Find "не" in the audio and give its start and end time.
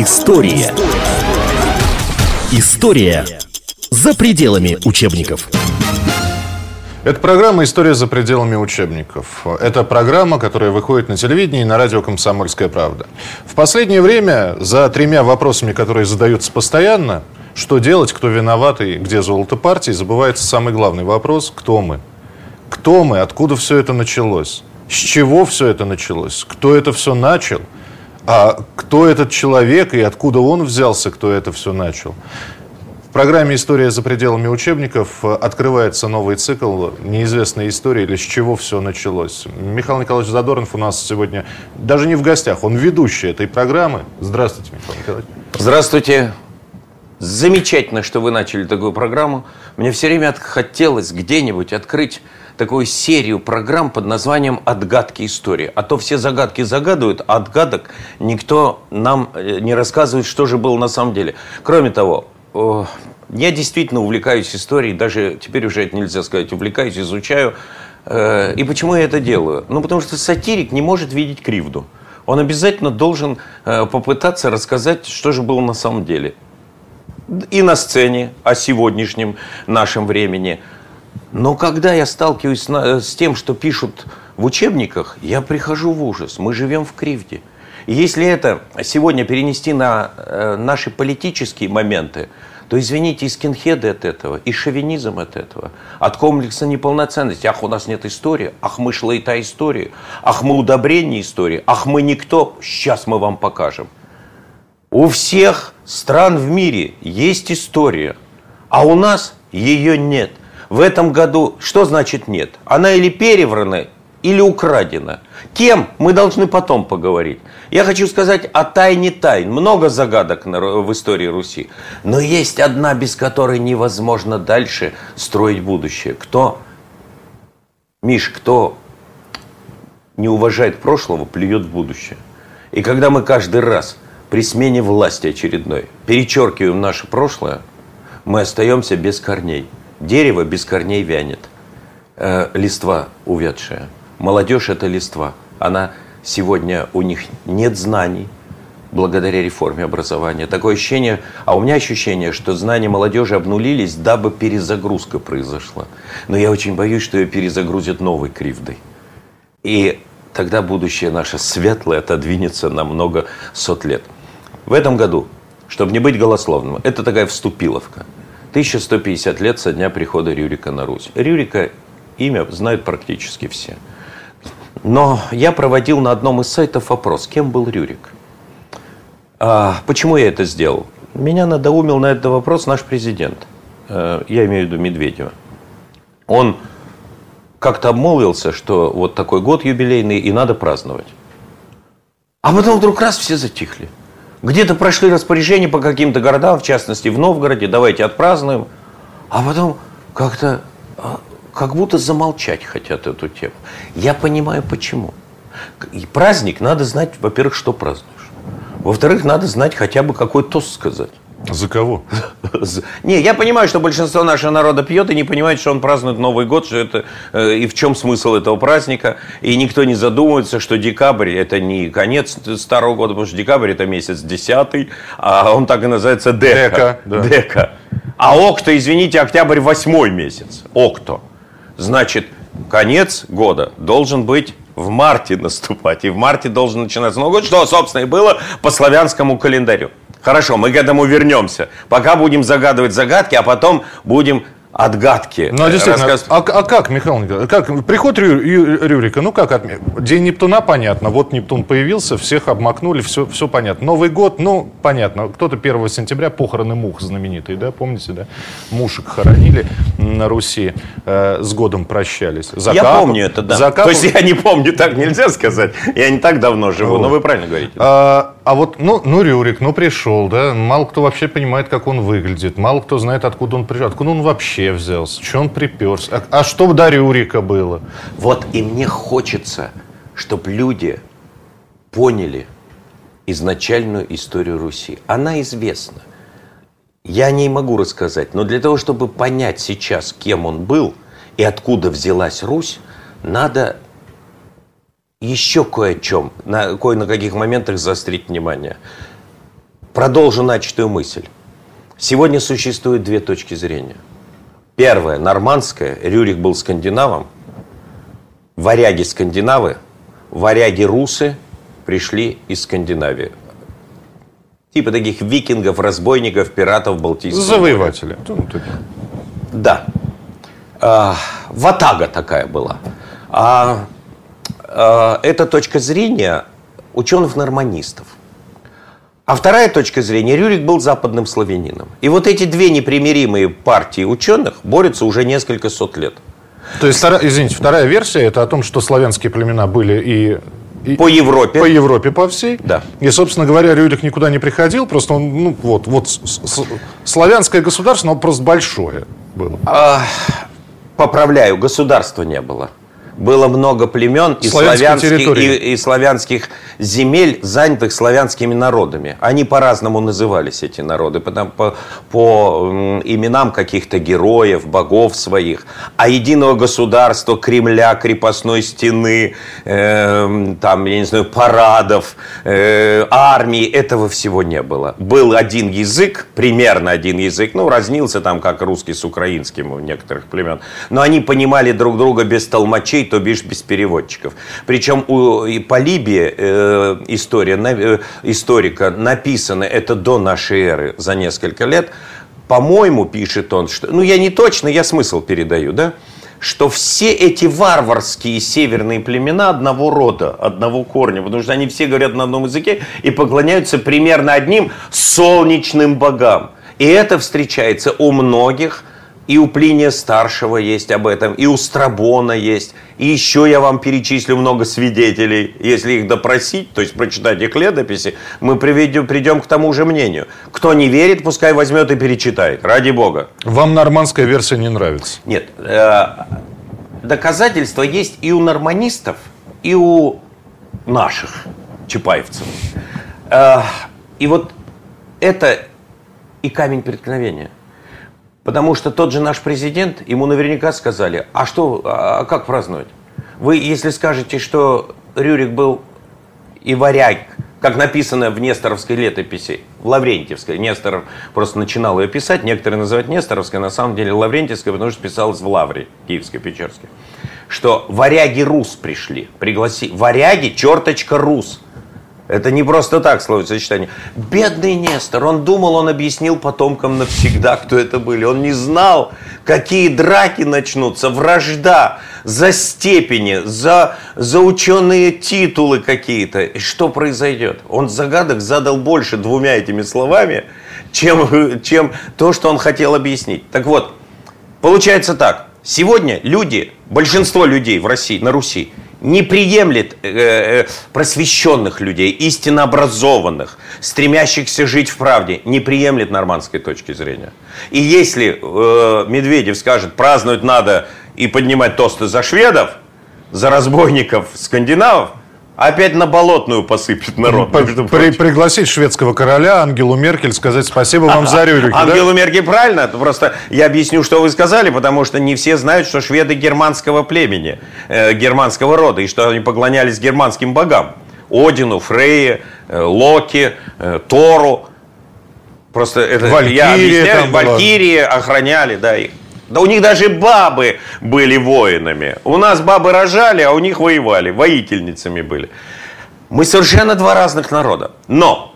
42.06-42.16, 59.60-59.74, 70.72-70.82, 130.16-130.28, 165.92-165.98, 213.04-213.20, 215.14-215.22, 219.84-219.94, 221.60-221.90, 264.20-264.34, 266.08-266.18, 287.30-287.48, 344.30-344.38, 352.22-352.40, 370.98-371.04, 374.42-374.62, 394.18-394.30, 420.72-420.88, 424.56-424.70, 462.50-462.62, 468.42-468.52, 489.00-489.22, 495.44-495.60, 515.18-515.34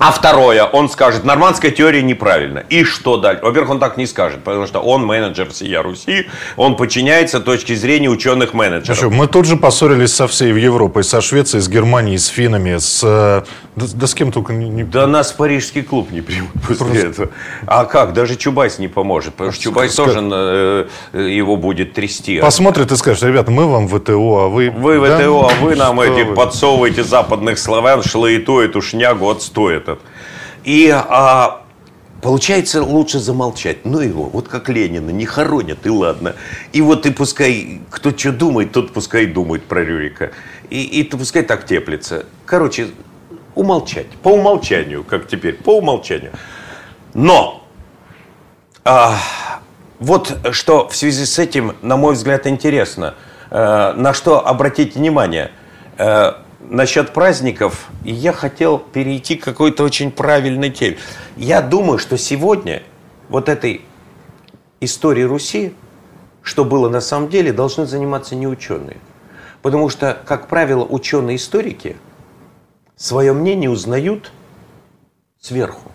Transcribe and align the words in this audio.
а 0.00 0.12
второе, 0.12 0.64
он 0.64 0.88
скажет, 0.88 1.24
нормандская 1.24 1.70
теория 1.70 2.02
неправильна. 2.02 2.64
И 2.70 2.84
что 2.84 3.18
дальше? 3.18 3.42
Во-первых, 3.42 3.72
он 3.72 3.80
так 3.80 3.98
не 3.98 4.06
скажет, 4.06 4.42
потому 4.42 4.66
что 4.66 4.80
он 4.80 5.04
менеджер 5.04 5.50
всея 5.50 5.82
Руси, 5.82 6.26
он 6.56 6.76
подчиняется 6.76 7.38
точке 7.38 7.76
зрения 7.76 8.08
ученых 8.08 8.54
менеджеров. 8.54 8.98
Слушай, 8.98 9.14
мы 9.14 9.26
тут 9.26 9.44
же 9.44 9.56
поссорились 9.56 10.14
со 10.14 10.26
всей 10.26 10.54
Европой, 10.54 11.04
со 11.04 11.20
Швецией, 11.20 11.60
с 11.60 11.68
Германией, 11.68 12.16
с 12.16 12.28
финнами, 12.28 12.78
с... 12.78 13.02
Э, 13.04 13.42
да, 13.76 13.86
да 13.92 14.06
с 14.06 14.14
кем 14.14 14.32
только 14.32 14.54
не... 14.54 14.84
Да 14.84 15.06
нас 15.06 15.32
парижский 15.32 15.82
клуб 15.82 16.10
не 16.10 16.22
примут 16.22 16.52
после 16.66 16.76
Просто... 16.76 17.06
этого. 17.06 17.28
А 17.66 17.84
как? 17.84 18.14
Даже 18.14 18.36
Чубайс 18.36 18.78
не 18.78 18.88
поможет, 18.88 19.34
потому 19.34 19.52
что 19.52 19.62
Чубайс 19.62 19.92
Ск... 19.92 19.96
тоже 19.96 20.20
э, 20.22 20.86
его 21.12 21.58
будет 21.58 21.92
трясти. 21.92 22.40
Посмотрит 22.40 22.90
и 22.90 22.96
скажет, 22.96 23.22
ребята, 23.24 23.50
мы 23.50 23.66
вам 23.66 23.86
ВТО, 23.86 24.44
а 24.44 24.48
вы... 24.48 24.70
Вы 24.70 24.98
да? 25.06 25.18
ВТО, 25.18 25.50
а 25.50 25.62
вы 25.62 25.76
нам 25.76 26.00
эти 26.00 26.26
вы? 26.26 26.34
подсовываете 26.34 27.04
западных 27.04 27.58
славян, 27.58 28.02
шлаету 28.02 28.60
эту 28.60 28.80
шнягу, 28.80 29.28
отстой 29.28 29.76
этот. 29.76 29.89
И 30.64 30.88
а, 30.90 31.62
получается 32.20 32.82
лучше 32.82 33.18
замолчать. 33.18 33.84
Ну 33.84 34.00
его, 34.00 34.24
вот 34.24 34.48
как 34.48 34.68
Ленина, 34.68 35.10
не 35.10 35.26
хоронят, 35.26 35.86
и 35.86 35.90
ладно. 35.90 36.34
И 36.72 36.80
вот 36.80 37.06
и 37.06 37.10
пускай, 37.10 37.80
кто 37.90 38.10
что 38.16 38.32
думает, 38.32 38.72
тот 38.72 38.92
пускай 38.92 39.26
думает 39.26 39.64
про 39.64 39.84
Рюрика. 39.84 40.32
И, 40.68 40.82
и 40.82 41.04
пускай 41.04 41.42
так 41.42 41.66
теплится. 41.66 42.26
Короче, 42.46 42.88
умолчать. 43.54 44.08
По 44.22 44.28
умолчанию, 44.28 45.04
как 45.04 45.26
теперь, 45.26 45.54
по 45.54 45.78
умолчанию. 45.78 46.32
Но 47.14 47.66
а, 48.84 49.18
вот 49.98 50.38
что 50.52 50.88
в 50.88 50.96
связи 50.96 51.24
с 51.24 51.38
этим, 51.38 51.76
на 51.82 51.96
мой 51.96 52.14
взгляд, 52.14 52.46
интересно. 52.46 53.14
А, 53.50 53.94
на 53.94 54.14
что 54.14 54.46
обратить 54.46 54.94
внимание. 54.94 55.50
Насчет 56.68 57.12
праздников, 57.12 57.88
и 58.04 58.12
я 58.12 58.32
хотел 58.32 58.78
перейти 58.78 59.36
к 59.36 59.44
какой-то 59.44 59.82
очень 59.82 60.10
правильной 60.10 60.70
теме. 60.70 60.98
Я 61.36 61.62
думаю, 61.62 61.98
что 61.98 62.18
сегодня 62.18 62.82
вот 63.28 63.48
этой 63.48 63.80
историей 64.80 65.24
Руси, 65.24 65.74
что 66.42 66.64
было 66.64 66.88
на 66.88 67.00
самом 67.00 67.28
деле, 67.28 67.52
должны 67.52 67.86
заниматься 67.86 68.34
не 68.36 68.46
ученые. 68.46 68.98
Потому 69.62 69.88
что, 69.88 70.18
как 70.26 70.48
правило, 70.48 70.84
ученые-историки 70.84 71.96
свое 72.94 73.32
мнение 73.32 73.70
узнают 73.70 74.30
сверху. 75.40 75.90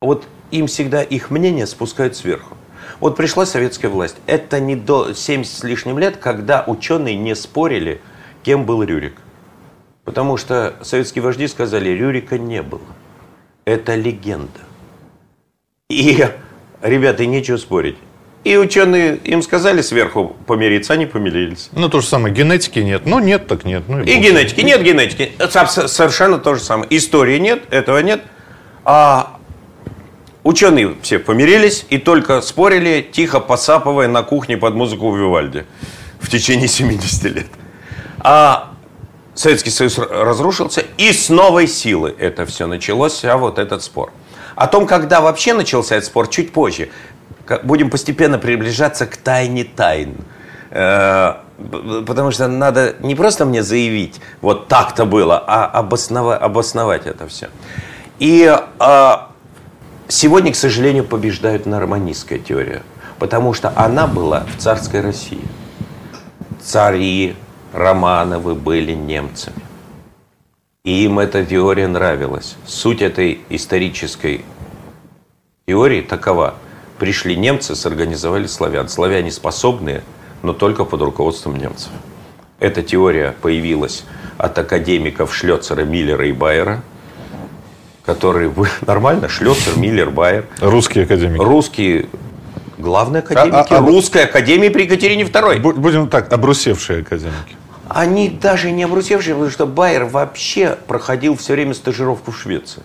Вот 0.00 0.26
им 0.50 0.66
всегда 0.66 1.02
их 1.02 1.30
мнение 1.30 1.66
спускают 1.66 2.16
сверху. 2.16 2.56
Вот 2.98 3.16
пришла 3.16 3.46
советская 3.46 3.90
власть. 3.90 4.16
Это 4.26 4.58
не 4.60 4.74
до 4.74 5.14
70 5.14 5.52
с 5.52 5.62
лишним 5.62 5.98
лет, 5.98 6.16
когда 6.16 6.64
ученые 6.66 7.16
не 7.16 7.36
спорили, 7.36 8.00
кем 8.42 8.64
был 8.64 8.82
Рюрик. 8.82 9.14
Потому 10.04 10.36
что 10.36 10.74
советские 10.82 11.22
вожди 11.22 11.46
сказали, 11.48 11.90
Рюрика 11.90 12.38
не 12.38 12.62
было. 12.62 12.82
Это 13.64 13.94
легенда. 13.94 14.60
И, 15.88 16.26
ребята, 16.82 17.26
нечего 17.26 17.56
спорить. 17.56 17.96
И 18.44 18.56
ученые 18.56 19.18
им 19.18 19.40
сказали 19.42 19.82
сверху 19.82 20.34
помириться, 20.46 20.94
они 20.94 21.06
помирились. 21.06 21.70
Ну, 21.72 21.88
то 21.88 22.00
же 22.00 22.06
самое, 22.08 22.34
генетики 22.34 22.80
нет. 22.80 23.06
Ну, 23.06 23.20
нет, 23.20 23.46
так 23.46 23.64
нет. 23.64 23.84
Ну, 23.86 24.02
и, 24.02 24.10
и 24.10 24.18
генетики, 24.18 24.62
нет 24.62 24.82
генетики. 24.82 25.32
Совершенно 25.48 26.38
то 26.38 26.56
же 26.56 26.60
самое. 26.60 26.88
Истории 26.96 27.38
нет, 27.38 27.62
этого 27.70 27.98
нет. 27.98 28.22
А 28.84 29.38
Ученые 30.44 30.96
все 31.02 31.20
помирились 31.20 31.86
и 31.88 31.98
только 31.98 32.40
спорили, 32.40 33.06
тихо 33.12 33.38
посапывая 33.38 34.08
на 34.08 34.24
кухне 34.24 34.56
под 34.56 34.74
музыку 34.74 35.10
в 35.10 35.16
Вивальде 35.16 35.66
в 36.18 36.28
течение 36.28 36.66
70 36.66 37.24
лет. 37.24 37.46
А 38.22 38.72
Советский 39.34 39.70
Союз 39.70 39.98
разрушился, 39.98 40.84
и 40.96 41.12
с 41.12 41.28
новой 41.28 41.66
силы 41.66 42.14
это 42.18 42.46
все 42.46 42.66
началось, 42.66 43.24
а 43.24 43.36
вот 43.36 43.58
этот 43.58 43.82
спор. 43.82 44.12
О 44.54 44.66
том, 44.66 44.86
когда 44.86 45.20
вообще 45.20 45.54
начался 45.54 45.96
этот 45.96 46.06
спор, 46.06 46.28
чуть 46.28 46.52
позже. 46.52 46.90
Будем 47.64 47.90
постепенно 47.90 48.38
приближаться 48.38 49.06
к 49.06 49.16
тайне 49.16 49.64
тайн. 49.64 50.14
Э, 50.70 51.34
потому 52.06 52.30
что 52.30 52.48
надо 52.48 52.94
не 53.00 53.14
просто 53.14 53.44
мне 53.44 53.62
заявить, 53.62 54.20
вот 54.40 54.68
так-то 54.68 55.04
было, 55.04 55.42
а 55.46 55.66
обосновать, 55.66 56.40
обосновать 56.40 57.06
это 57.06 57.26
все. 57.28 57.48
И 58.18 58.56
а, 58.78 59.32
Сегодня, 60.14 60.52
к 60.52 60.56
сожалению, 60.56 61.04
побеждает 61.04 61.64
норманистская 61.64 62.38
теория, 62.38 62.82
потому 63.18 63.54
что 63.54 63.72
она 63.74 64.06
была 64.06 64.44
в 64.44 64.60
царской 64.60 65.00
России. 65.00 65.40
Цари 66.62 67.34
Романовы 67.72 68.54
были 68.54 68.92
немцами. 68.92 69.62
И 70.84 71.04
им 71.04 71.18
эта 71.18 71.44
теория 71.44 71.86
нравилась. 71.86 72.56
Суть 72.66 73.02
этой 73.02 73.40
исторической 73.48 74.44
теории 75.66 76.02
такова. 76.02 76.54
Пришли 76.98 77.36
немцы, 77.36 77.74
сорганизовали 77.74 78.46
славян. 78.46 78.88
Славяне 78.88 79.30
способные, 79.30 80.02
но 80.42 80.52
только 80.52 80.84
под 80.84 81.02
руководством 81.02 81.56
немцев. 81.56 81.90
Эта 82.58 82.82
теория 82.82 83.34
появилась 83.40 84.04
от 84.38 84.58
академиков 84.58 85.34
Шлёцера, 85.34 85.84
Миллера 85.84 86.26
и 86.26 86.32
Байера– 86.32 86.82
которые 88.04 88.48
вы 88.48 88.68
нормально, 88.86 89.28
Шлёцер, 89.28 89.78
Миллер, 89.78 90.10
Байер. 90.10 90.46
Русские 90.60 91.04
академики. 91.04 91.42
Русские 91.42 92.08
главные 92.78 93.20
академики 93.20 93.72
а, 93.72 93.76
а, 93.76 93.78
а, 93.78 93.80
русской 93.80 94.24
академии 94.24 94.68
при 94.68 94.84
Екатерине 94.84 95.24
II. 95.24 95.60
Будем 95.60 96.08
так, 96.08 96.32
обрусевшие 96.32 97.02
академики. 97.02 97.56
Они 97.88 98.28
даже 98.28 98.70
не 98.70 98.84
обрусевшие, 98.84 99.34
потому 99.34 99.50
что 99.50 99.66
Байер 99.66 100.04
вообще 100.04 100.78
проходил 100.86 101.36
все 101.36 101.54
время 101.54 101.74
стажировку 101.74 102.30
в 102.30 102.38
Швеции. 102.38 102.82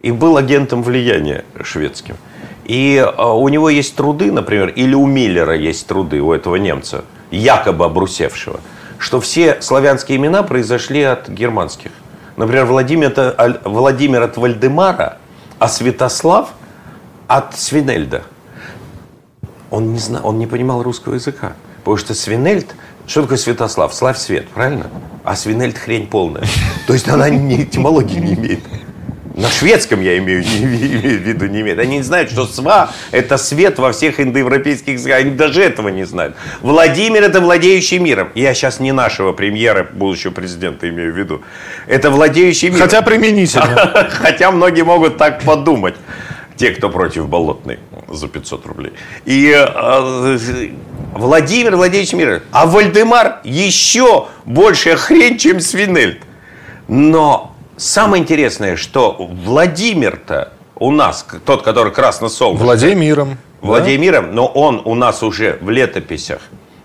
И 0.00 0.12
был 0.12 0.36
агентом 0.36 0.82
влияния 0.82 1.44
шведским. 1.62 2.16
И 2.64 2.98
а, 2.98 3.34
у 3.34 3.48
него 3.48 3.68
есть 3.68 3.96
труды, 3.96 4.30
например, 4.30 4.68
или 4.68 4.94
у 4.94 5.06
Миллера 5.06 5.56
есть 5.56 5.86
труды, 5.86 6.20
у 6.20 6.32
этого 6.32 6.56
немца, 6.56 7.04
якобы 7.30 7.84
обрусевшего, 7.84 8.60
что 8.98 9.20
все 9.20 9.60
славянские 9.60 10.18
имена 10.18 10.42
произошли 10.42 11.02
от 11.02 11.28
германских. 11.28 11.90
Например, 12.36 12.64
Владимир, 12.64 13.12
Владимир 13.64 14.22
от 14.22 14.36
Вальдемара, 14.36 15.18
а 15.58 15.68
Святослав 15.68 16.50
от 17.26 17.58
Свинельда. 17.58 18.22
Он 19.70 19.92
не, 19.92 19.98
знал, 19.98 20.26
он 20.26 20.38
не 20.38 20.46
понимал 20.46 20.82
русского 20.82 21.14
языка. 21.14 21.52
Потому 21.78 21.96
что 21.96 22.14
Свинельд, 22.14 22.74
что 23.10 23.22
такое 23.22 23.38
Святослав? 23.38 23.92
Славь 23.92 24.16
свет, 24.16 24.46
правильно? 24.50 24.86
А 25.24 25.34
Свинельд 25.34 25.76
хрень 25.76 26.06
полная. 26.06 26.44
То 26.86 26.92
есть 26.92 27.08
она 27.08 27.28
ни 27.28 27.64
этимологии 27.64 28.20
не 28.20 28.34
имеет. 28.34 28.60
На 29.34 29.48
шведском 29.48 30.00
я 30.00 30.16
имею, 30.18 30.44
не, 30.44 30.58
имею 30.58 31.18
в 31.18 31.22
виду, 31.22 31.46
не 31.46 31.62
имеет. 31.62 31.80
Они 31.80 31.96
не 31.96 32.02
знают, 32.02 32.30
что 32.30 32.46
СВА– 32.46 32.92
это 33.10 33.36
свет 33.36 33.80
во 33.80 33.90
всех 33.90 34.20
индоевропейских 34.20 34.92
языках. 34.92 35.18
Они 35.18 35.32
даже 35.32 35.60
этого 35.60 35.88
не 35.88 36.04
знают. 36.04 36.36
Владимир– 36.60 37.22
это 37.24 37.40
владеющий 37.40 37.98
миром. 37.98 38.28
Я 38.36 38.54
сейчас 38.54 38.78
не 38.78 38.92
нашего 38.92 39.32
премьера, 39.32 39.88
будущего 39.92 40.30
президента 40.30 40.88
имею 40.88 41.12
в 41.12 41.16
виду. 41.16 41.42
Это 41.88 42.10
владеющий 42.10 42.68
миром. 42.68 42.82
Хотя 42.82 43.02
применительно. 43.02 44.08
Хотя 44.10 44.52
многие 44.52 44.82
могут 44.82 45.16
так 45.16 45.42
подумать. 45.42 45.96
Те, 46.60 46.72
кто 46.72 46.90
против 46.90 47.26
Болотной 47.26 47.78
за 48.08 48.28
500 48.28 48.66
рублей. 48.66 48.92
И 49.24 49.50
э, 49.50 50.68
Владимир, 51.14 51.74
владеющий 51.74 52.18
миром. 52.18 52.42
А 52.52 52.66
Вальдемар 52.66 53.40
еще 53.44 54.26
большая 54.44 54.96
хрень, 54.96 55.38
чем 55.38 55.60
Свинельд. 55.60 56.18
Но 56.86 57.50
Самое 57.80 58.22
интересное, 58.22 58.76
что 58.76 59.16
Владимир-то 59.18 60.52
у 60.74 60.90
нас, 60.90 61.26
тот, 61.46 61.62
который 61.62 61.92
красно-солнечный. 61.92 62.62
Владимиром. 62.62 63.38
Владимиром, 63.62 64.26
да? 64.26 64.32
но 64.32 64.46
он 64.48 64.82
у 64.84 64.94
нас 64.94 65.22
уже 65.22 65.56
в 65.62 65.70
летописях 65.70 66.42